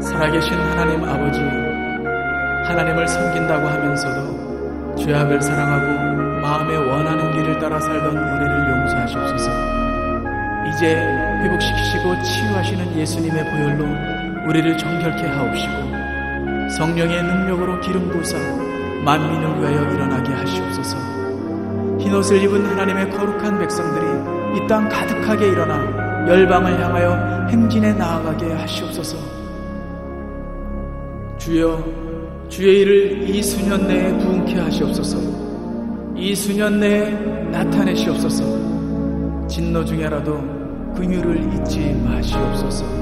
[0.00, 1.40] 살아계신 하나님 아버지,
[2.68, 9.50] 하나님을 섬긴다고 하면서도 죄악을 사랑하고 마음에 원하는 길을 따라 살던 우리를 용서하시옵소서.
[10.68, 10.96] 이제
[11.42, 18.36] 회복시키시고 치유하시는 예수님의 보혈로 우리를 정결케 하옵시고 성령의 능력으로 기름 부사
[19.04, 20.96] 만민을 위하여 일어나게 하시옵소서.
[21.98, 25.74] 흰옷을 입은 하나님의 거룩한 백성들이 이 땅 가득하게 일어나
[26.28, 29.16] 열방을 향하여 행진에 나아가게 하시옵소서.
[31.48, 35.18] 주여, 주의 일을 이 수년 내에 부흥케 하시옵소서.
[36.14, 37.10] 이 수년 내에
[37.50, 39.48] 나타내시옵소서.
[39.48, 40.34] 진노 중에라도
[40.94, 42.97] 긍휼을 잊지 마시옵소서.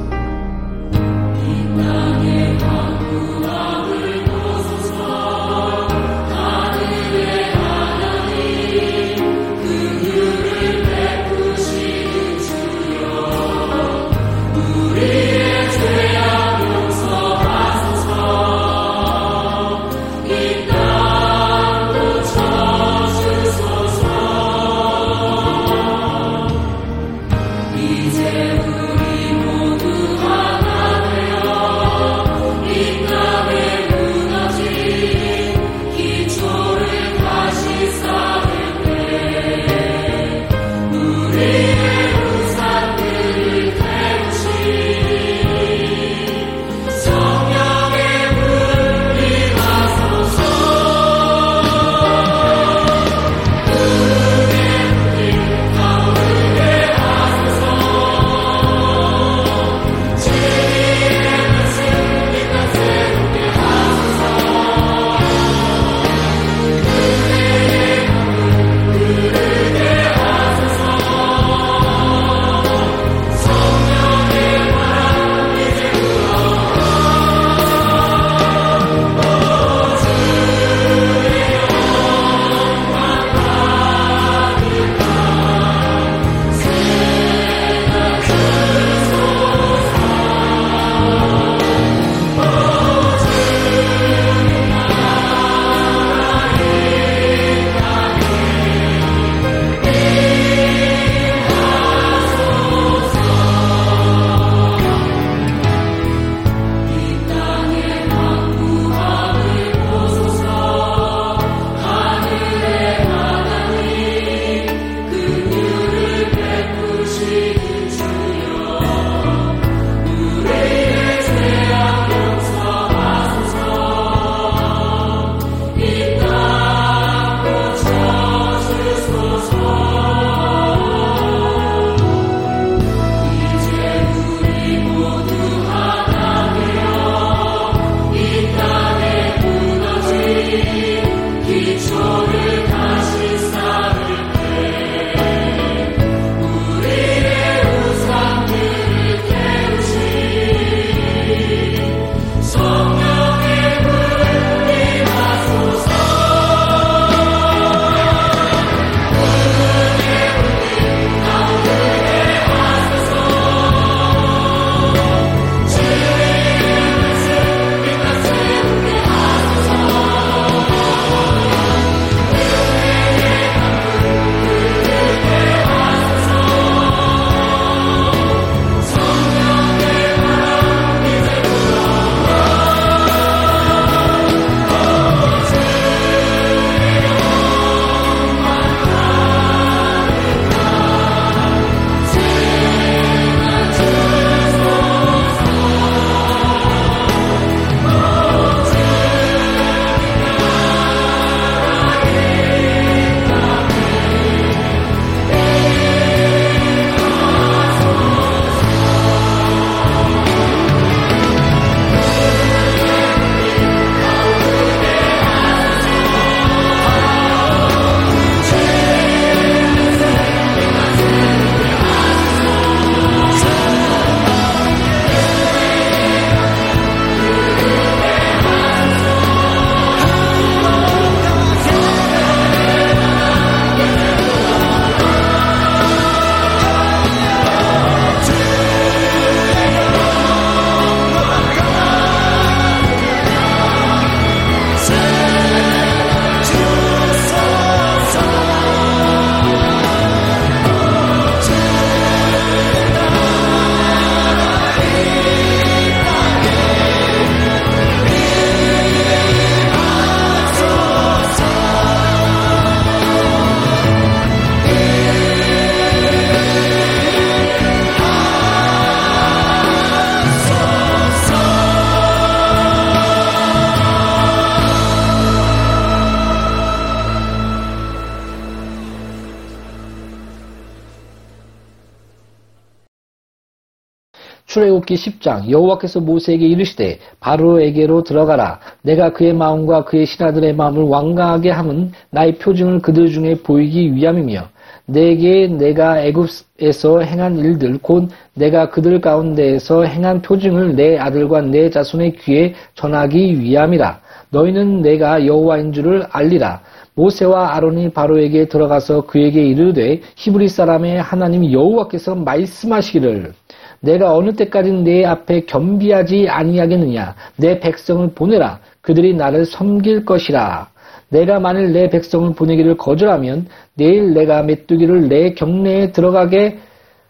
[284.57, 288.59] 출애굽기 10장 여호와께서 모세에게 이르시되 바로에게로 들어가라.
[288.81, 294.49] 내가 그의 마음과 그의 신하들의 마음을 완강하게 함은 나의 표징을 그들 중에 보이기 위함이며
[294.87, 302.13] 내게 내가 애굽에서 행한 일들 곧 내가 그들 가운데에서 행한 표징을 내 아들과 내 자손의
[302.17, 304.01] 귀에 전하기 위함이라.
[304.31, 306.63] 너희는 내가 여호와인 줄을 알리라.
[306.95, 313.35] 모세와 아론이 바로에게 들어가서 그에게 이르되 히브리 사람의 하나님 여호와께서 말씀하시기를
[313.81, 317.15] 내가 어느 때까지 내 앞에 겸비하지 아니하겠느냐?
[317.37, 318.61] 내 백성을 보내라.
[318.81, 320.69] 그들이 나를 섬길 것이라.
[321.09, 326.59] 내가 만일 내 백성을 보내기를 거절하면 내일 내가 메뚜기를 내 경내에 들어가게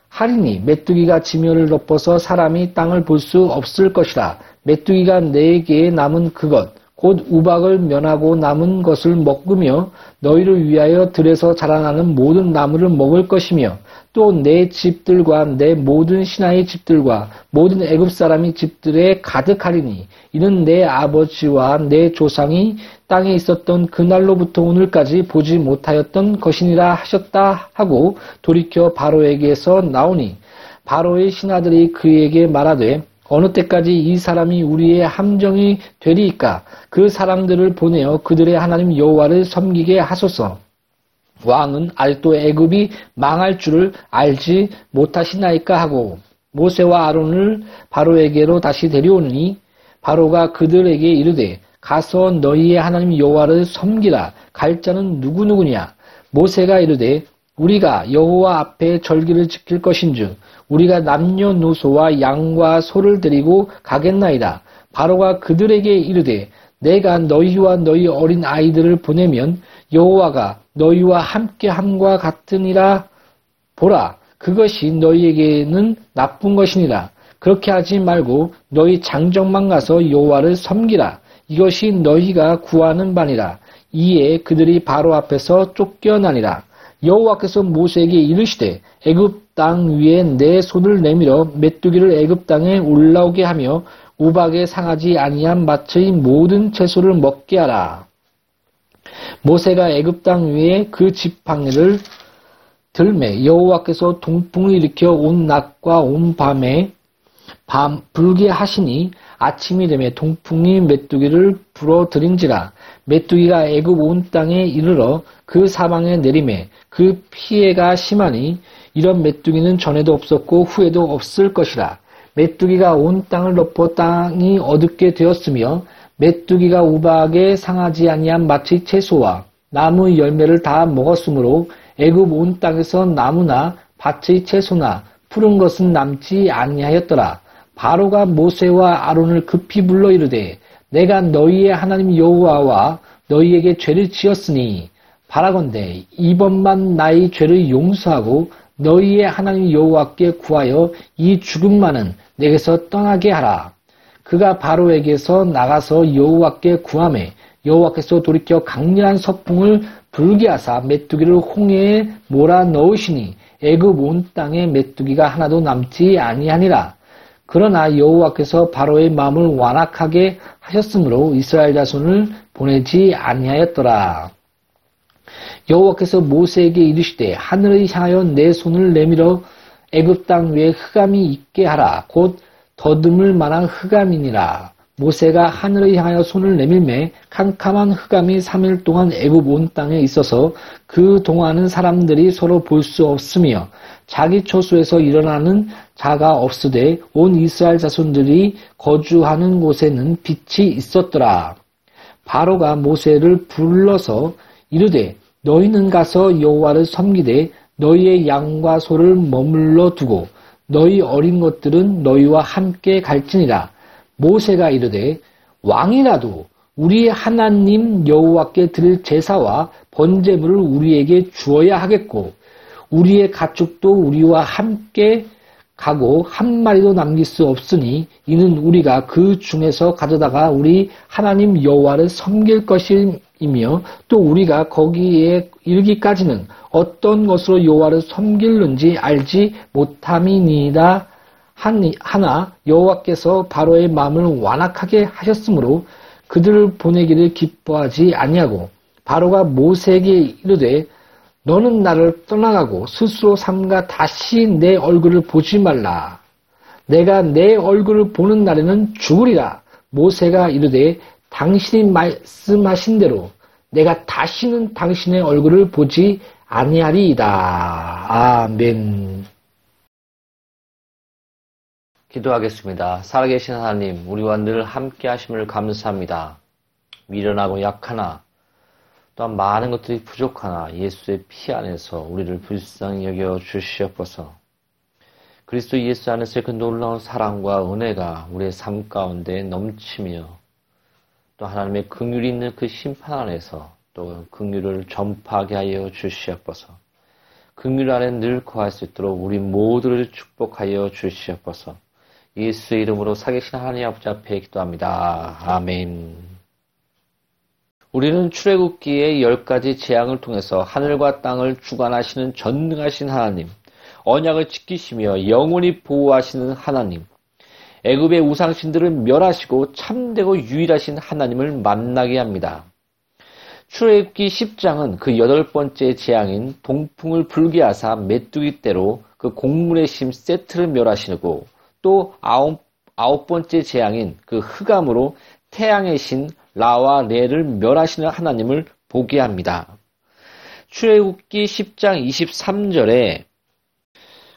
[0.08, 4.38] 하리니 메뚜기가 지면을 덮어서 사람이 땅을 볼 수 없을 것이라.
[4.64, 9.90] 메뚜기가 내게 남은 그것 곧 우박을 면하고 남은 것을 먹으며
[10.20, 13.76] 너희를 위하여 들에서 자라나는 모든 나무를 먹을 것이며
[14.14, 21.76] 또 내 집들과 내 모든 신하의 집들과 모든 애굽 사람의 집들에 가득하리니 이는 내 아버지와
[21.76, 22.76] 내 조상이
[23.08, 30.36] 땅에 있었던 그날로부터 오늘까지 보지 못하였던 것이니라 하셨다 하고 돌이켜 바로에게서 나오니
[30.86, 36.62] 바로의 신하들이 그에게 말하되 어느 때까지 이 사람이 우리의 함정이 되리이까?
[36.90, 40.58] 그 사람들을 보내어 그들의 하나님 여호와를 섬기게 하소서.
[41.44, 46.18] 왕은 아직도 애굽이 망할 줄을 알지 못하시나이까 하고
[46.52, 49.58] 모세와 아론을 바로에게로 다시 데려오니
[50.00, 54.32] 바로가 그들에게 이르되 가서 너희의 하나님 여호와를 섬기라.
[54.52, 55.94] 갈 자는 누구누구냐?
[56.30, 57.24] 모세가 이르되
[57.56, 60.36] 우리가 여호와 앞에 절기를 지킬 것인즉
[60.68, 64.62] 우리가 남녀노소와 양과 소를 데리고 가겠나이다.
[64.92, 66.48] 바로가 그들에게 이르되
[66.78, 69.60] 내가 너희와 너희 어린 아이들을 보내면
[69.92, 73.08] 여호와가 너희와 함께 함과 같으니라
[73.76, 74.16] 보라.
[74.38, 77.10] 그것이 너희에게는 나쁜 것이니라.
[77.38, 81.20] 그렇게 하지 말고 너희 장정만 가서 여호와를 섬기라.
[81.48, 83.58] 이것이 너희가 구하는 바니라.
[83.92, 86.64] 이에 그들이 바로 앞에서 쫓겨나니라.
[87.04, 93.82] 여호와께서 모세에게 이르시되 애굽 땅 위에 내 손을 내밀어 메뚜기를 애굽 땅에 올라오게 하며
[94.18, 98.06] 우박에 상하지 아니한 마트의 모든 채소를 먹게 하라.
[99.40, 101.98] 모세가 애굽 땅 위에 그 지팡이를
[102.92, 106.92] 들매 여호와께서 동풍을 일으켜 온 낮과 온 밤에
[107.66, 112.72] 밤 불게 하시니 아침이 되매 동풍이 메뚜기를 불어들인지라
[113.04, 118.58] 메뚜기가 애굽 온 땅에 이르러 그 사방에 내림에 그 피해가 심하니
[118.96, 121.98] 이런 메뚜기는 전에도 없었고 후에도 없을 것이라
[122.32, 125.82] 메뚜기가 온 땅을 덮어 땅이 어둡게 되었으며
[126.16, 134.46] 메뚜기가 우박에 상하지 아니한 마치 채소와 나무 열매를 다 먹었으므로 애굽 온 땅에서 나무나 밭의
[134.46, 137.40] 채소나 푸른 것은 남지 아니하였더라.
[137.74, 142.98] 바로가 모세와 아론을 급히 불러 이르되 내가 너희의 하나님 여호와와
[143.28, 144.88] 너희에게 죄를 지었으니
[145.28, 153.72] 바라건대 이번만 나의 죄를 용서하고 너희의 하나님 여호와께 구하여 이 죽음만은 내게서 떠나게 하라.
[154.22, 157.32] 그가 바로에게서 나가서 여호와께 구함에
[157.64, 165.60] 여호와께서 돌이켜 강렬한 서풍을 불게 하사 메뚜기를 홍해에 몰아 넣으시니 애굽 온 땅에 메뚜기가 하나도
[165.60, 166.94] 남지 아니하니라.
[167.46, 174.30] 그러나 여호와께서 바로의 마음을 완악하게 하셨으므로 이스라엘 자손을 보내지 아니하였더라.
[175.68, 179.42] 여호와께서 모세에게 이르시되 하늘을 향하여 내 손을 내밀어
[179.92, 182.38] 애굽 땅 위에 흑암이 있게 하라 곧
[182.76, 190.00] 더듬을 만한 흑암이니라 모세가 하늘을 향하여 손을 내밀매 캄캄한 흑암이 3일 동안 애굽 온 땅에
[190.00, 190.54] 있어서
[190.86, 193.68] 그 동안은 사람들이 서로 볼 수 없으며
[194.06, 201.56] 자기 초소에서 일어나는 자가 없으되 온 이스라엘 자손들이 거주하는 곳에는 빛이 있었더라.
[202.24, 204.32] 바로가 모세를 불러서
[204.70, 205.16] 이르되
[205.46, 210.26] 너희는 가서 여호와를 섬기되 너희의 양과 소를 머물러 두고
[210.66, 213.70] 너희 어린 것들은 너희와 함께 갈지니라.
[214.16, 215.18] 모세가 이르되
[215.62, 222.32] 왕이라도 우리 하나님 여호와께 드릴 제사와 번제물을 우리에게 주어야 하겠고
[222.90, 225.26] 우리의 가축도 우리와 함께
[225.76, 232.66] 가고 한 마리도 남길 수 없으니 이는 우리가 그 중에서 가져다가 우리 하나님 여호와를 섬길
[232.66, 241.06] 것이 며 또 우리가 거기에 이르기까지는 어떤 것으로 여호와를 섬길는지 알지 못함이니이다
[241.54, 245.84] 하나 여호와께서 바로의 마음을 완악하게 하셨으므로
[246.28, 248.68] 그들을 보내기를 기뻐하지 아니하고
[249.04, 250.86] 바로가 모세에게 이르되
[251.44, 256.18] 너는 나를 떠나가고 스스로 삼가 다시 내 얼굴을 보지 말라.
[256.86, 259.62] 내가 내 얼굴을 보는 날에는 죽으리라.
[259.90, 260.98] 모세가 이르되
[261.30, 263.30] 당신이 말씀하신 대로
[263.70, 268.06] 내가 다시는 당신의 얼굴을 보지 아니하리이다.
[268.44, 269.26] 아멘.
[272.08, 273.02] 기도하겠습니다.
[273.02, 276.38] 살아계신 하나님, 우리와 늘 함께 하심을 감사합니다.
[277.08, 278.22] 미련하고 약하나,
[279.14, 284.34] 또한 많은 것들이 부족하나 예수의 피 안에서 우리를 불쌍히 여겨 주시옵소서.
[285.44, 290.38] 그리스도 예수 안에서의 그 놀라운 사랑과 은혜가 우리의 삶 가운데 넘치며
[291.36, 296.78] 또 하나님의 긍휼이 있는 그 심판 안에서 또 긍휼을 전파하게 하여 주시옵소서.
[297.54, 301.76] 긍휼 안에 늘 거할 수 있도록 우리 모두를 축복하여 주시옵소서.
[302.36, 305.38] 예수의 이름으로 사계신 하나님 아버지 앞에 기도합니다.
[305.40, 306.36] 아멘.
[307.92, 313.48] 우리는 출애굽기의 열 가지 재앙을 통해서 하늘과 땅을 주관하시는 전능하신 하나님,
[314.04, 317.06] 언약을 지키시며 영원히 보호하시는 하나님,
[317.86, 322.64] 애굽의 우상신들을 멸하시고 참되고 유일하신 하나님을 만나게 합니다.
[323.68, 330.66] 출애굽기 10장은 그 여덟 번째 재앙인 동풍을 불게 하사 메뚜기 떼로 그 곡물의 심 세트를
[330.66, 331.46] 멸하시고
[331.80, 332.64] 또 아홉,
[332.96, 335.16] 아홉 번째 재앙인 그 흑암으로
[335.50, 339.78] 태양의 신 라와 레를 멸하시는 하나님을 보게 합니다.
[340.70, 343.24] 출애굽기 10장 23절에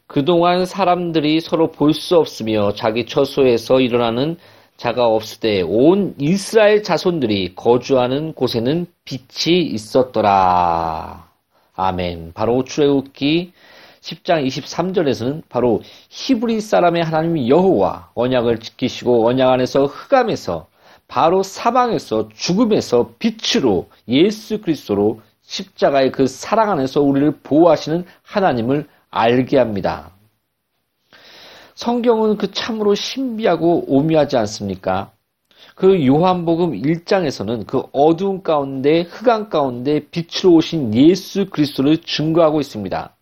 [0.09, 4.37] 그동안 사람들이 서로 볼 수 없으며 자기 처소에서 일어나는
[4.75, 11.29] 자가 없을 때 온 이스라엘 자손들이 거주하는 곳에는 빛이 있었더라.
[11.75, 12.31] 아멘.
[12.33, 13.53] 바로 출애굽기
[14.01, 20.67] 10장 23절에서는 바로 히브리 사람의 하나님 여호와 언약을 지키시고 언약 안에서 흑암에서
[21.07, 30.11] 바로 사방에서 죽음에서 빛으로 예수 그리스도로 십자가의 그 사랑 안에서 우리를 보호하시는 하나님을 알게 합니다.
[31.75, 35.11] 성경은 그 참으로 신비하고 오묘하지 않습니까?
[35.75, 43.15] 그 요한복음 1장에서는 그 어두운 가운데 흑암 가운데 빛으로 오신 예수 그리스도를 증거하고 있습니다.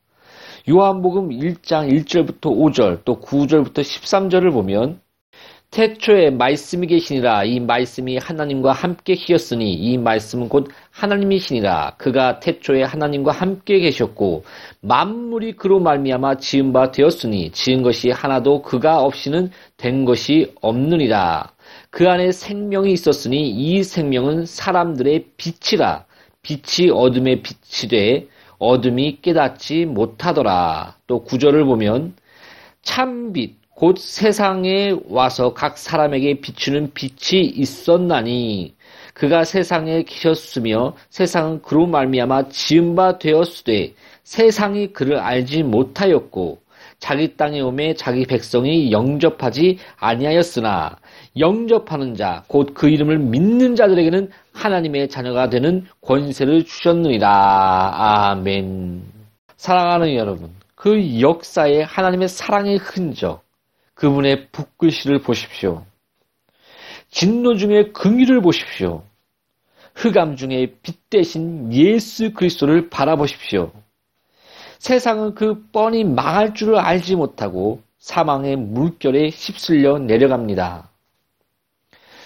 [0.69, 4.99] 요한복음 1장 1절부터 5절 또 9절부터 13절을 보면
[5.69, 7.43] 태초에 말씀이 계시니라.
[7.43, 11.95] 이 말씀이 하나님과 함께 계셨으니 이 말씀은 곧 하나님이시니라.
[11.97, 14.45] 그가 태초에 하나님과 함께 계셨고
[14.81, 21.51] 만물이 그로 말미암아 지은 바 되었으니 지은 것이 하나도 그가 없이는 된 것이 없느니라.
[21.91, 26.05] 그 안에 생명이 있었으니 이 생명은 사람들의 빛이라.
[26.41, 30.95] 빛이 어둠의 빛이 돼 어둠이 깨닫지 못하더라.
[31.07, 32.15] 또 구절을 보면
[32.81, 38.73] 참빛 곧 세상에 와서 각 사람에게 비추는 빛이 있었나니
[39.13, 43.93] 그가 세상에 계셨으며 세상은 그로 말미암아 지은 바 되었으되
[44.23, 46.59] 세상이 그를 알지 못하였고
[46.97, 50.97] 자기 땅에 오매 자기 백성이 영접하지 아니하였으나
[51.37, 58.31] 영접하는 자 곧 그 이름을 믿는 자들에게는 하나님의 자녀가 되는 권세를 주셨느니라.
[58.31, 59.03] 아멘.
[59.55, 63.46] 사랑하는 여러분 그 역사에 하나님의 사랑의 흔적
[63.97, 65.83] 그분의 붓글씨를 보십시오.
[67.09, 69.03] 진노 중에 긍휼을 보십시오.
[69.95, 73.71] 흑암 중에 빛 대신 예수 그리스도를 바라보십시오.
[74.77, 80.89] 세상은 그 뻔히 망할 줄을 알지 못하고 사망의 물결에 휩쓸려 내려갑니다.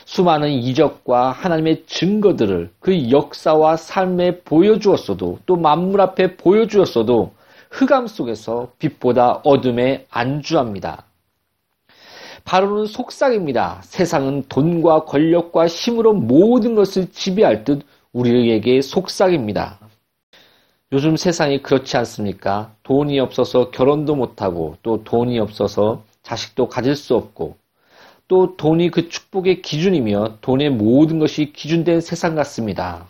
[0.04, 7.34] 수많은 이적과 하나님의 증거들을 그 역사와 삶에 보여주었어도 또 만물 앞에 보여주었어도
[7.70, 11.06] 흑암 속에서 빛보다 어둠에 안주합니다.
[12.44, 13.82] 바로는 속삭입니다.
[13.84, 17.84] 세상은 돈과 권력과 힘으로 모든 것을 지배할 듯
[18.14, 19.80] 우리에게 속삭입니다.
[20.94, 22.74] 요즘 세상이 그렇지 않습니까?
[22.84, 27.56] 돈이 없어서 결혼도 못하고 또 돈이 없어서 자식도 가질 수 없고
[28.28, 33.08] 또 돈이 그 축복의 기준이며 돈의 모든 것이 기준된 세상 같습니다.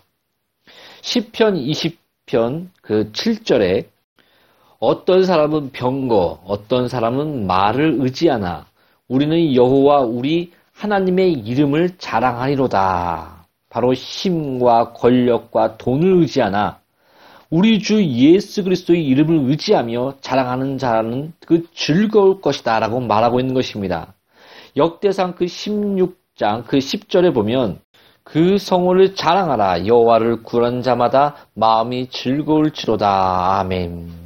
[1.02, 1.98] 10편
[2.28, 3.86] 20편 그 7절에
[4.80, 8.66] 어떤 사람은 병거, 어떤 사람은 말을 의지하나
[9.12, 13.46] 우리는 여호와 우리 하나님의 이름을 자랑하리로다.
[13.70, 16.80] 바로 힘과 권력과 돈을 의지하나
[17.50, 24.14] 우리 주 예수 그리스도의 이름을 의지하며 자랑하는 자는 그 즐거울 것이다 라고 말하고 있는 것입니다.
[24.78, 27.82] 역대상 그 16장 그 10절에 보면
[28.24, 34.21] 그 성호를 자랑하라 여호와를 구한 자마다 마음이 즐거울지로다 아멘.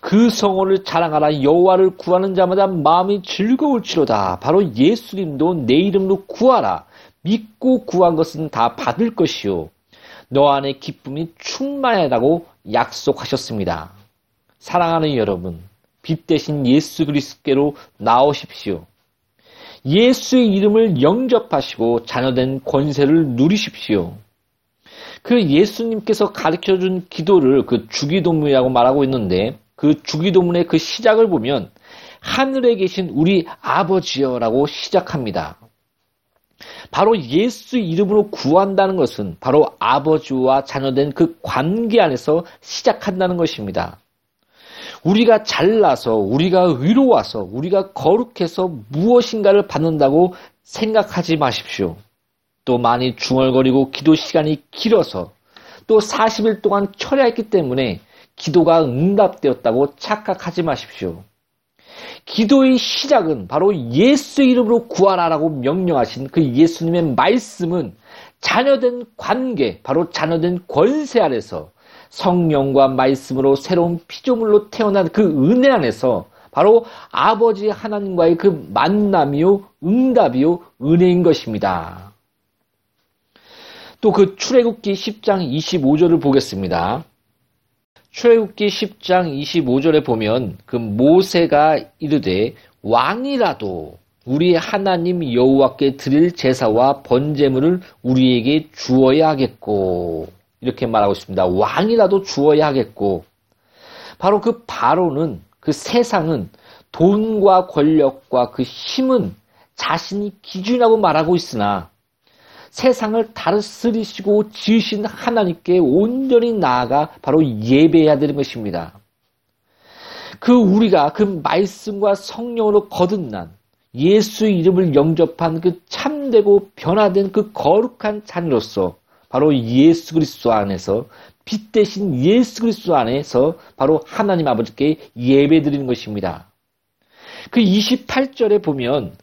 [0.00, 4.40] 그 성호를 자랑하라 여호와를 구하는 자마다 마음이 즐거울지로다.
[4.40, 6.86] 바로 예수님도 내 이름으로 구하라.
[7.22, 9.68] 믿고 구한 것은 다 받을 것이요.
[10.28, 13.92] 너 안에 기쁨이 충만하다고 약속하셨습니다.
[14.58, 15.60] 사랑하는 여러분,
[16.02, 18.86] 빛 대신 예수 그리스도께로 나오십시오.
[19.84, 24.14] 예수의 이름을 영접하시고 자녀된 권세를 누리십시오.
[25.22, 31.70] 그 예수님께서 가르쳐 준 기도를 그 주기도문이라고 말하고 있는데 그 주기도문의 그 시작을 보면
[32.20, 35.56] 하늘에 계신 우리 아버지여라고 시작합니다.
[36.90, 44.00] 바로 예수 이름으로 구한다는 것은 바로 아버지와 자녀된 그 관계 안에서 시작한다는 것입니다.
[45.02, 51.96] 우리가 잘나서, 우리가 의로와서, 우리가 거룩해서 무엇인가를 받는다고 생각하지 마십시오.
[52.66, 55.32] 또 많이 중얼거리고 기도 시간이 길어서
[55.86, 58.00] 또 40일 동안 철야했기 때문에
[58.40, 61.22] 기도가 응답되었다고 착각하지 마십시오.
[62.24, 67.94] 기도의 시작은 바로 예수 이름으로 구하라라고 명령하신 그 예수님의 말씀은
[68.40, 71.70] 자녀된 관계, 바로 자녀된 권세 아래서
[72.08, 81.22] 성령과 말씀으로 새로운 피조물로 태어난 그 은혜 안에서 바로 아버지 하나님과의 그 만남이요, 응답이요, 은혜인
[81.22, 82.10] 것입니다.
[84.00, 87.04] 또 그 출애굽기 10장 25절을 보겠습니다.
[88.10, 98.68] 출애굽기 10장 25절에 보면 그 모세가 이르되 왕이라도 우리 하나님 여호와께 드릴 제사와 번제물을 우리에게
[98.72, 100.28] 주어야 하겠고
[100.60, 101.46] 이렇게 말하고 있습니다.
[101.46, 103.24] 왕이라도 주어야 하겠고
[104.18, 106.50] 바로 그 바로는 그 세상은
[106.92, 109.34] 돈과 권력과 그 힘은
[109.76, 111.89] 자신이 기준이라고 말하고 있으나
[112.70, 118.98] 세상을 다스리시고 지으신 하나님께 온전히 나아가 바로 예배해야 되는 것입니다.
[120.38, 123.50] 그 우리가 그 말씀과 성령으로 거듭난
[123.94, 128.96] 예수 이름을 영접한 그 참되고 변화된 그 거룩한 자녀로서
[129.28, 131.06] 바로 예수 그리스도 안에서
[131.44, 136.46] 빛 대신 예수 그리스도 안에서 바로 하나님 아버지께 예배 드리는 것입니다.
[137.50, 139.16] 그 28절에 보면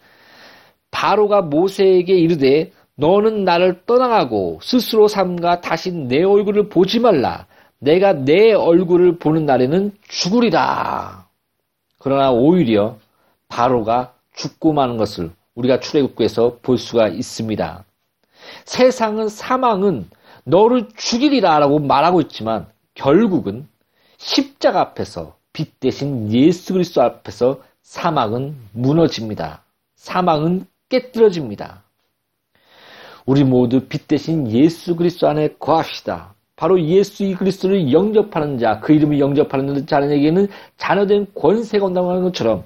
[0.92, 7.46] 바로가 모세에게 이르되 너는 나를 떠나가고 스스로 삼가 다시 내 얼굴을 보지 말라.
[7.80, 11.28] 내가 내 얼굴을 보는 날에는 죽으리라.
[12.00, 12.98] 그러나 오히려
[13.50, 17.84] 바로가 죽고 마는 것을 우리가 출애굽기에서 볼 수가 있습니다.
[18.66, 20.10] 세상은 사망은
[20.44, 23.68] 너를 죽이리라라고 말하고 있지만 결국은
[24.18, 29.64] 십자가 앞에서 빛 대신 예수 그리스도 앞에서 사망은 무너집니다.
[29.96, 31.84] 사망은 깨뜨려집니다.
[33.28, 36.34] 우리 모두 빛 대신 예수 그리스도 안에 거합시다.
[36.56, 42.64] 바로 예수 그리스도를 영접하는 자, 그 이름을 영접하는 자에게는 자녀된 권세가 온다고 하는 것처럼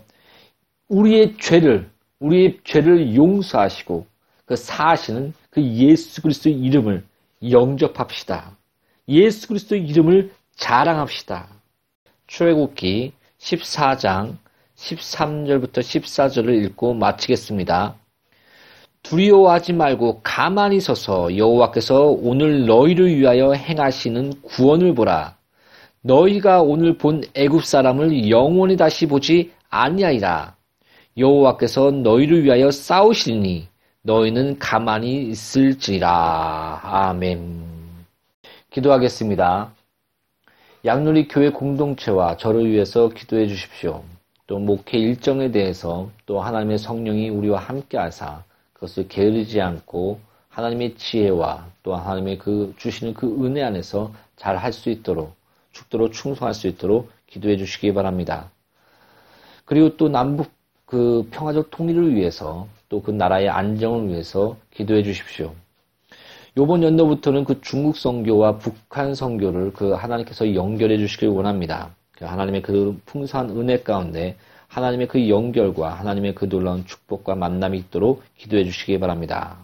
[0.88, 4.06] 우리의 죄를, 우리의 죄를 용서하시고
[4.46, 7.04] 그 사하시는 그 예수 그리스도의 이름을
[7.50, 8.56] 영접합시다.
[9.10, 11.48] 예수 그리스도의 이름을 자랑합시다.
[12.28, 14.36] 출애굽기 14장
[14.76, 17.96] 13절부터 14절을 읽고 마치겠습니다.
[19.04, 25.36] 두려워하지 말고 가만히 서서 여호와께서 오늘 너희를 위하여 행하시는 구원을 보라.
[26.02, 30.56] 너희가 오늘 본 애굽 사람을 영원히 다시 보지 아니하리라.
[31.18, 33.68] 여호와께서 너희를 위하여 싸우시니
[34.04, 36.80] 너희는 가만히 있을지라.
[36.84, 37.62] 아멘.
[38.70, 39.72] 기도하겠습니다.
[40.86, 44.04] 양누리 교회 공동체와 저를 위해서 기도해 주십시오.
[44.48, 48.44] 또 목회 일정에 대해서 또 하나님의 성령이 우리와 함께 하사
[48.82, 54.90] 그것을 게으르지 않고 하나님의 지혜와 또 하나님의 그 주시는 그 은혜 안에서 잘 할 수
[54.90, 55.36] 있도록
[55.72, 58.50] 죽도록 충성할 수 있도록 기도해 주시기 바랍니다.
[59.66, 60.52] 그리고 또 남북
[60.86, 65.54] 그 평화적 통일을 위해서 또 그 나라의 안정을 위해서 기도해 주십시오.
[66.58, 71.96] 요번 연도부터는 그 중국 선교와 북한 선교를 그 하나님께서 연결해 주시길 원합니다.
[72.18, 74.36] 그 하나님의 그 풍성한 은혜 가운데
[74.72, 79.58] 하나님의 그 연결과 하나님의 그 놀라운 축복과 만남이 있도록 기도해 주시기 바랍니다.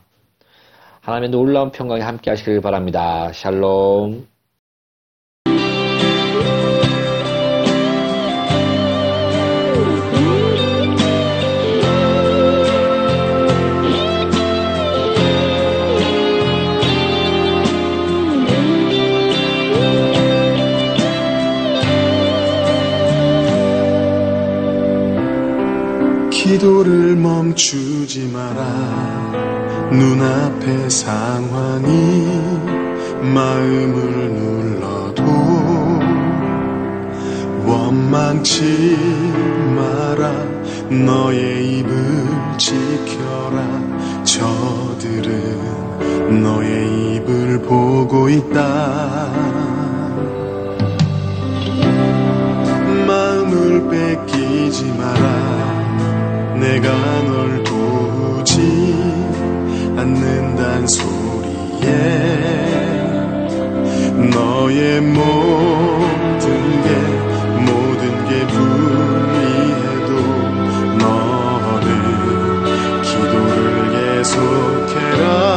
[1.02, 3.32] 하나님의 놀라운 평강에 함께 하시길 바랍니다.
[3.32, 4.28] 샬롬.
[26.48, 28.64] 기도를 멈추지 마라.
[29.92, 32.26] 눈앞의 상황이
[33.22, 35.24] 마음을 눌러도
[37.66, 38.96] 원망치
[39.76, 40.32] 마라.
[40.90, 41.92] 너의 입을
[42.58, 43.68] 지켜라.
[44.24, 45.34] 저들은
[46.44, 49.77] 너의 입을 보고 있다
[56.68, 58.60] 내가 널 도우지
[59.96, 61.88] 않는단 소리에
[64.34, 66.44] 너의 모든
[66.84, 66.90] 게
[67.62, 70.12] 모든 게 불리해도
[70.98, 71.86] 너는
[73.02, 75.57] 기도를 계속해라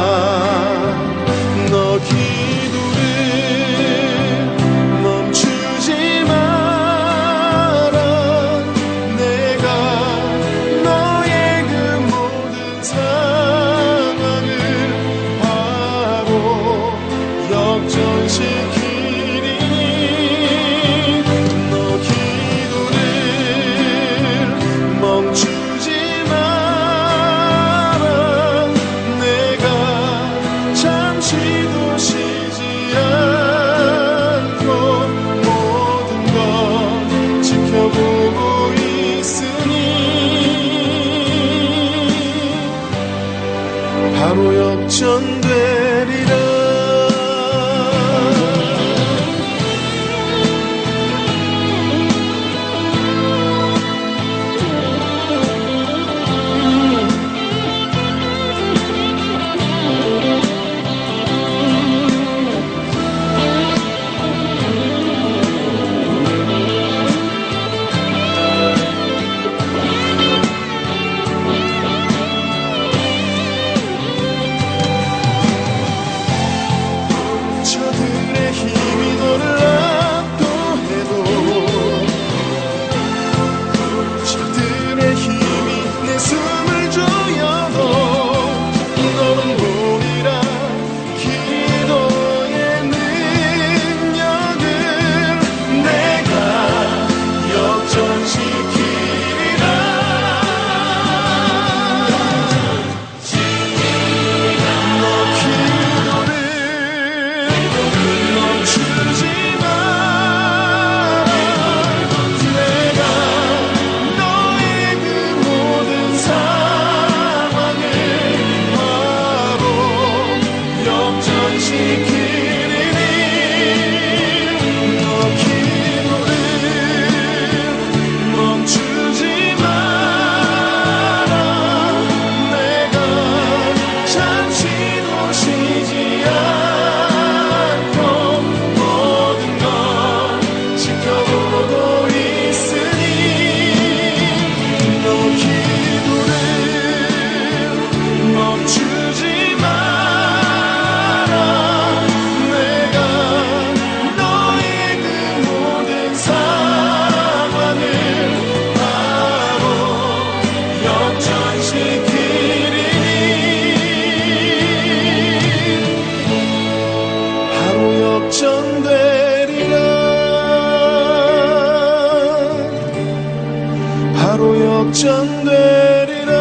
[175.00, 176.32] 역전되리라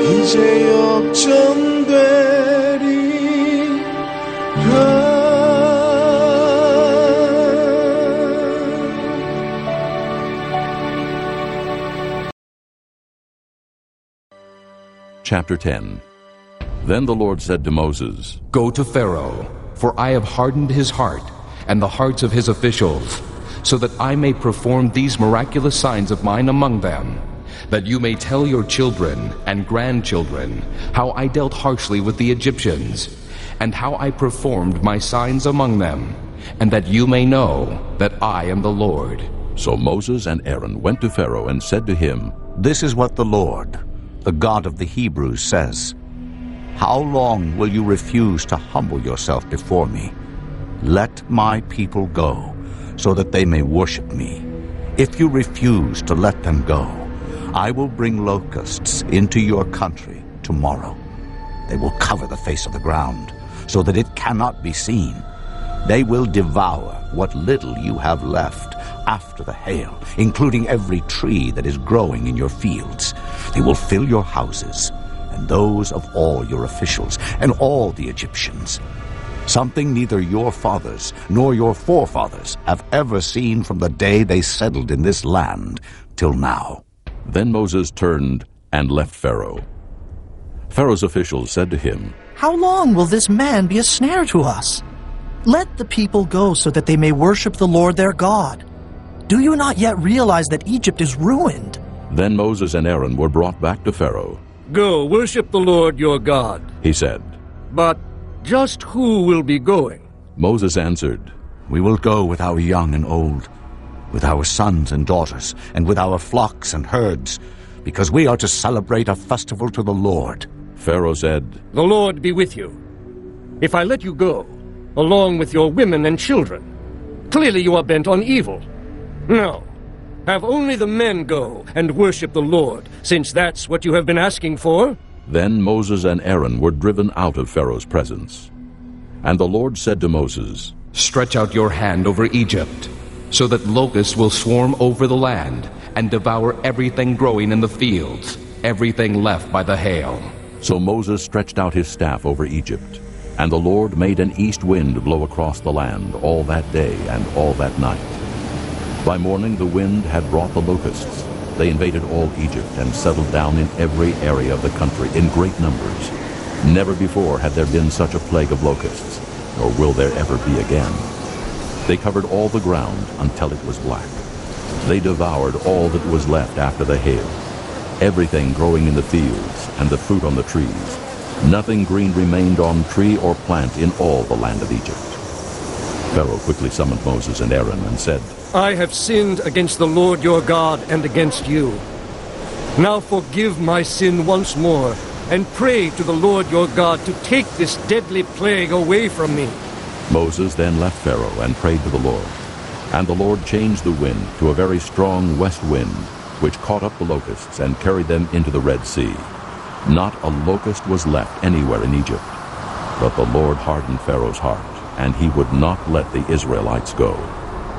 [0.00, 1.92] 이제 역전되리라
[15.22, 16.00] Chapter 10
[16.84, 21.22] Then the Lord said to Moses, Go to Pharaoh, for I have hardened his heart
[21.68, 23.22] and the hearts of his officials,
[23.67, 27.21] so that I may perform these miraculous signs of mine among them,
[27.69, 30.61] that you may tell your children and grandchildren
[30.93, 33.17] how I dealt harshly with the Egyptians,
[33.59, 36.15] and how I performed my signs among them,
[36.61, 39.21] and that you may know that I am the Lord.
[39.55, 43.25] So Moses and Aaron went to Pharaoh and said to him, This is what the
[43.25, 43.77] Lord,
[44.21, 45.93] the God of the Hebrews, says
[46.75, 50.13] How long will you refuse to humble yourself before me?
[50.83, 52.55] Let my people go,
[52.97, 54.43] so that they may worship me.
[54.97, 56.83] If you refuse to let them go,
[57.53, 60.97] I will bring locusts into your country tomorrow.
[61.69, 63.33] They will cover the face of the ground,
[63.67, 65.15] so that it cannot be seen.
[65.87, 68.75] They will devour what little you have left
[69.07, 73.13] after the hail, including every tree that is growing in your fields.
[73.53, 74.91] They will fill your houses
[75.31, 78.79] and those of all your officials and all the Egyptians.
[79.47, 84.91] Something neither your fathers nor your forefathers have ever seen from the day they settled
[84.91, 85.79] in this land
[86.17, 86.83] till now.
[87.25, 89.63] Then Moses turned and left Pharaoh.
[90.69, 94.83] Pharaoh's officials said to him, How long will this man be a snare to us?
[95.45, 98.65] Let the people go so that they may worship the Lord their God.
[99.27, 101.79] Do you not yet realize that Egypt is ruined?
[102.11, 104.37] Then Moses and Aaron were brought back to Pharaoh.
[104.73, 106.61] Go, worship the Lord your God.
[106.83, 107.23] He said,
[107.71, 107.97] But
[108.47, 110.09] just who will be going?
[110.37, 111.33] Moses answered,
[111.69, 113.49] We will go with our young and old,
[114.13, 117.39] with our sons and daughters, and with our flocks and herds,
[117.83, 120.45] because we are to celebrate a festival to the Lord.
[120.75, 122.71] Pharaoh said, The Lord be with you.
[123.59, 124.47] If I let you go,
[124.95, 128.61] along with your women and children, clearly you are bent on evil.
[129.27, 129.61] No.
[130.25, 134.17] Have only the men go and worship the Lord, since that's what you have been
[134.17, 134.97] asking for.
[135.29, 138.49] Then Moses and Aaron were driven out of Pharaoh's presence.
[139.23, 142.89] And the Lord said to Moses, Stretch out your hand over Egypt,
[143.29, 148.37] so that locusts will swarm over the land and devour everything growing in the fields,
[148.63, 150.21] everything left by the hail.
[150.61, 153.01] So Moses stretched out his staff over Egypt,
[153.37, 157.27] and the Lord made an east wind blow across the land all that day and
[157.35, 157.99] all that night.
[159.05, 161.23] By morning the wind had brought the locusts.
[161.57, 165.59] They invaded all Egypt and settled down in every area of the country in great
[165.59, 166.11] numbers.
[166.65, 169.19] Never before had there been such a plague of locusts,
[169.57, 170.93] nor will there ever be again.
[171.87, 174.07] They covered all the ground until it was black.
[174.85, 177.25] They devoured all that was left after the hail,
[178.01, 180.99] everything growing in the fields and the fruit on the trees.
[181.45, 185.16] Nothing green remained on tree or plant in all the land of Egypt.
[186.15, 188.21] Pharaoh quickly summoned Moses and Aaron and said,
[188.53, 191.71] I have sinned against the Lord your God and against you.
[192.77, 194.95] Now forgive my sin once more,
[195.29, 199.49] and pray to the Lord your God to take this deadly plague away from me.
[200.11, 202.25] Moses then left Pharaoh and prayed to the Lord.
[202.93, 205.91] And the Lord changed the wind to a very strong west wind,
[206.39, 209.13] which caught up the locusts and carried them into the Red Sea.
[209.89, 212.23] Not a locust was left anywhere in Egypt.
[212.99, 214.63] But the Lord hardened Pharaoh's heart,
[214.97, 217.13] and he would not let the Israelites go.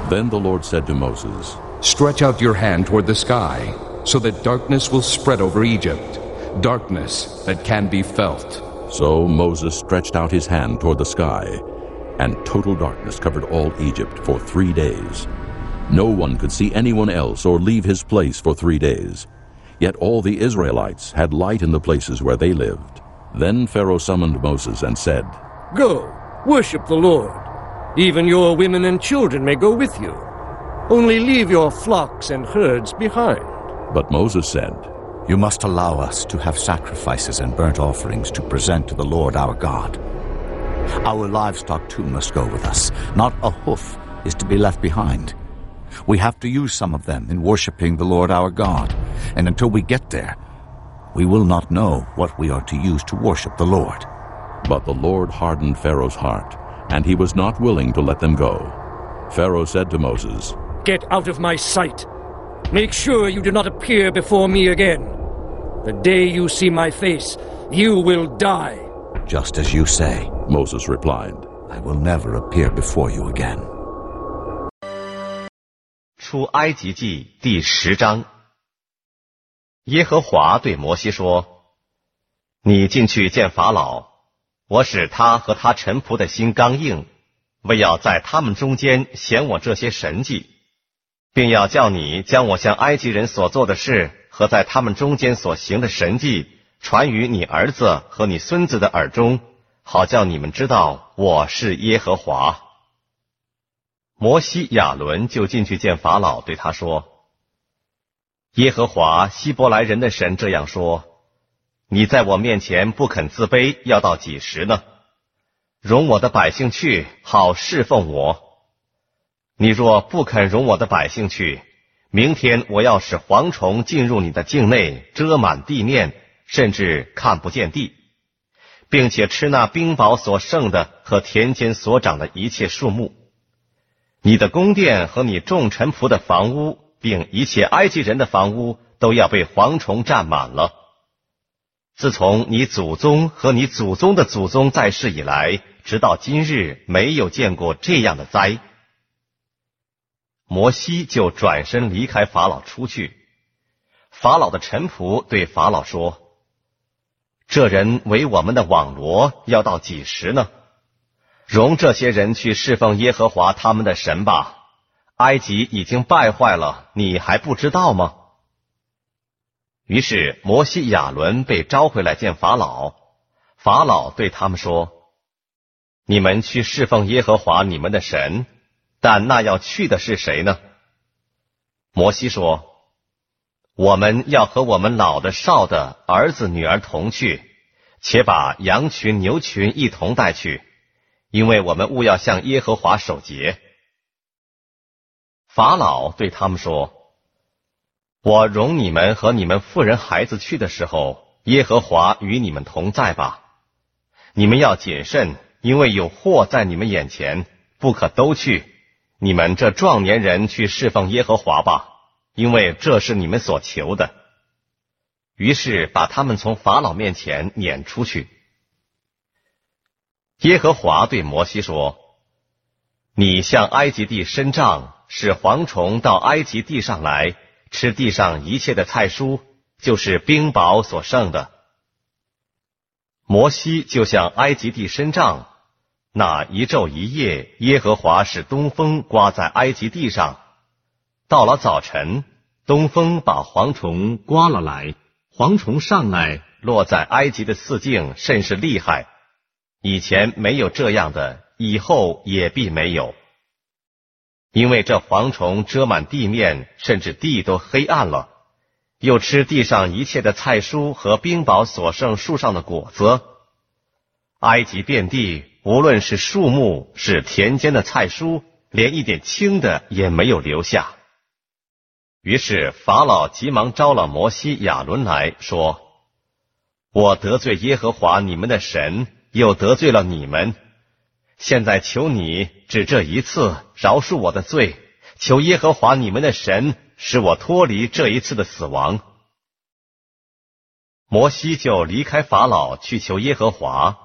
[0.08, 4.42] Then the Lord said to Moses, Stretch out your hand toward the sky, so that
[4.42, 6.18] darkness will spread over Egypt,
[6.60, 8.62] darkness that can be felt.
[8.92, 11.60] So Moses stretched out his hand toward the sky,
[12.18, 15.28] and total darkness covered all Egypt for three days.
[15.90, 19.26] No one could see anyone else or leave his place for three days.
[19.78, 23.00] Yet all the Israelites had light in the places where they lived.
[23.34, 25.24] Then Pharaoh summoned Moses and said,
[25.74, 26.14] Go,
[26.46, 27.34] worship the Lord.
[27.96, 30.14] Even your women and children may go with you.
[30.90, 33.44] Only leave your flocks and herds behind.
[33.92, 34.74] But Moses said,
[35.28, 39.36] You must allow us to have sacrifices and burnt offerings to present to the Lord
[39.36, 39.98] our God.
[41.04, 42.90] Our livestock too must go with us.
[43.16, 45.34] Not a hoof is to be left behind.
[46.06, 48.94] We have to use some of them in worshiping the Lord our God,
[49.36, 50.36] and until we get there,
[51.14, 54.04] we will not know what we are to use to worship the Lord.
[54.67, 56.55] But the Lord hardened Pharaoh's heart,
[56.89, 58.59] and he was not willing to let them go.
[59.31, 60.53] Pharaoh said to Moses,
[60.85, 62.05] Get out of my sight.
[62.71, 65.01] Make sure you do not appear before me again.
[65.85, 67.37] The day you see my face,
[67.71, 68.79] you will die.
[69.25, 71.35] Just as you say, Moses replied,
[71.69, 73.59] I will never appear before you again.
[76.17, 78.23] 出埃及记第十章，
[79.83, 84.06] 耶和华对摩西说：“你进去见法老，
[84.68, 87.06] 我使他和他臣仆的心刚硬，
[87.62, 90.50] 为要在他们中间显我这些神迹，
[91.32, 96.50] 并要叫你将我向埃及人所做的事和在他们中间所行的神迹
[96.80, 99.40] 传于你儿子和你孙子的耳中，
[99.82, 102.60] 好叫你们知道我是耶和华。”
[104.20, 107.08] 摩西、亚伦就进去见法老，对他说
[108.54, 111.07] ：“耶和华希伯来人的神这样说：
[111.90, 114.82] 你在我面前不肯自卑，要到几时呢？
[115.80, 118.42] 容我的百姓去，好侍奉我。
[119.56, 121.62] 你若不肯容我的百姓去，
[122.10, 126.14] 明天我要使蝗虫进入你的境内，遮满地面，
[126.46, 127.94] 甚至看不见地，
[128.90, 133.14] 并且吃那冰雹所剩的和田间所长的一切树木。”
[134.20, 140.74] 你的宫殿和你众臣仆的房屋，并一切埃及人的房屋，都要被蝗虫占满了。
[141.98, 148.60] 自从你祖宗和你祖宗的祖宗在世以来，直到今日，没有见过这样的灾。
[150.46, 153.16] 摩西就转身离开法老出去。
[154.12, 156.20] 法老的臣仆对法老说
[157.48, 160.48] ：“这人为我们的网罗，要到几时呢？”
[161.46, 164.54] 容这些人去侍奉耶和华他们的神吧。
[165.16, 168.14] 埃及已经败坏了，你还不知道吗？
[169.88, 172.94] 于是摩西、亚伦被召回来见法老。
[173.56, 175.10] 法老对他们说
[176.04, 178.44] ：“你们去侍奉耶和华你们的神，
[179.00, 180.60] 但那要去的是谁呢？
[181.92, 182.76] 摩西说
[183.74, 187.42] ：“我们要和我们老的、少的儿子、女儿同去，
[188.02, 190.62] 且把羊群、牛群一同带去，
[191.30, 193.58] 因为我们务要向耶和华守节。”
[195.48, 196.92] 法老对他们说
[198.28, 203.40] ：“我容你们和你们妇人、孩子去的时候，耶和华与你们同在吧。
[204.34, 207.46] 你们要谨慎，因为有祸在你们眼前，
[207.78, 208.70] 不可都去。
[209.18, 211.88] 你们这壮年人去侍奉耶和华吧，
[212.34, 214.10] 因为这是你们所求的。”
[215.34, 218.28] 于是把他们从法老面前撵出去。
[220.40, 221.96] 耶和华对摩西说
[223.16, 227.34] ：“你向埃及地伸杖。”使蝗虫到埃及地上来
[227.70, 229.40] 吃地上一切的菜蔬，
[229.78, 231.50] 就是冰雹所剩的。
[233.26, 235.48] 摩西就向埃及地伸杖，
[236.12, 240.40] 那一昼一夜，耶和华使东风刮在埃及地上。
[241.28, 242.24] 到了早晨，
[242.64, 244.94] 东风把蝗虫刮了来，
[245.30, 249.06] 蝗虫上来落在埃及的四境，甚是厉害。
[249.82, 253.14] 以前没有这样的，以后也必没有。
[254.52, 258.28] 因为这蝗虫遮满地面，甚至地都黑暗了，
[258.98, 263.20] 又吃地上一切的菜蔬和冰雹所剩树上的果子。
[264.40, 270.94] 埃及遍地，无论是树木，是田间的菜蔬，连一点青的也没有留下。
[272.22, 275.80] 于是法老急忙招了摩西、亚伦来说
[276.92, 280.54] ：“我得罪耶和华你们的神，又得罪了你们。”
[281.38, 284.76] 现在求你只这一次饶恕我的罪，
[285.18, 289.00] 求耶和华你们的神使我脱离这一次的死亡。
[291.08, 293.96] 摩西就离开法老去求耶和华，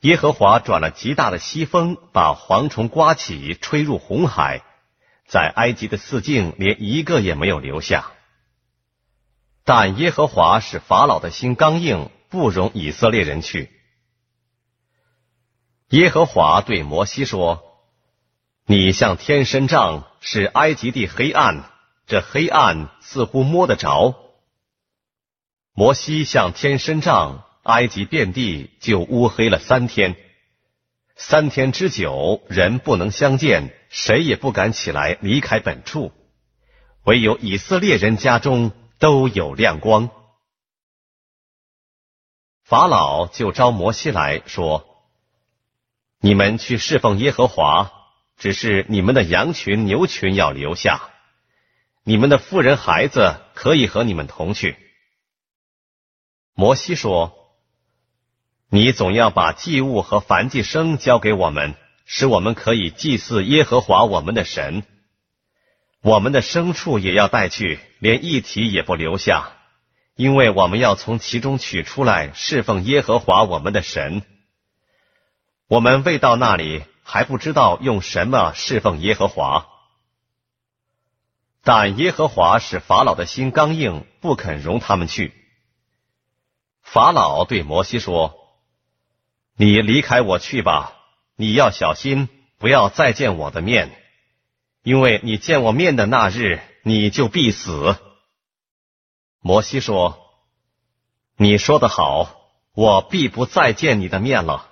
[0.00, 4.62] 耶和华转了极大的西风，把蝗虫刮起，吹入红海，
[5.26, 8.10] 在埃及的四境连一个也没有留下。
[9.64, 13.70] 但耶和华使法老的心刚硬，不容以色列人去。
[15.90, 17.64] 耶和华对摩西说
[18.66, 21.64] ：“你向天伸杖，使埃及地黑暗。
[22.06, 24.14] 这黑暗似乎摸得着。
[25.72, 30.14] 摩西向天伸杖，埃及遍地就乌黑了三天。
[31.16, 36.12] 三天之久，人不能相见，谁也不敢起来离开本处。
[37.04, 40.10] 唯有以色列人家中都有亮光。
[42.62, 44.84] 法老就招摩西来说。”
[46.20, 47.92] 你们去侍奉耶和华，
[48.36, 51.10] 只是你们的羊群、牛群要留下，
[52.02, 54.76] 你们的妇人、孩子可以和你们同去。
[56.54, 57.54] 摩西说
[58.68, 64.82] ：“你总要把祭物和燔祭牲交给我们，使我们可以祭祀耶和华我们的神。
[66.02, 69.52] 我们的牲畜也要带去，连一体也不留下，
[70.16, 74.22] 因为我们要从其中取出来侍奉耶和华我们的神。”
[75.68, 79.66] 我们未到那里，还不知道用什么侍奉耶和华。
[81.62, 85.34] 但耶和华使法老的心刚硬，不肯容他们去。
[86.80, 88.34] 法老对摩西说
[89.58, 90.94] ：“你离开我去吧，
[91.36, 93.94] 你要小心，不要再见我的面，
[94.82, 97.94] 因为你见我面的那日，你就必死。”
[99.42, 100.18] 摩西说
[101.36, 102.40] ：“你说的好，
[102.72, 104.64] 我必不再见你的面了。”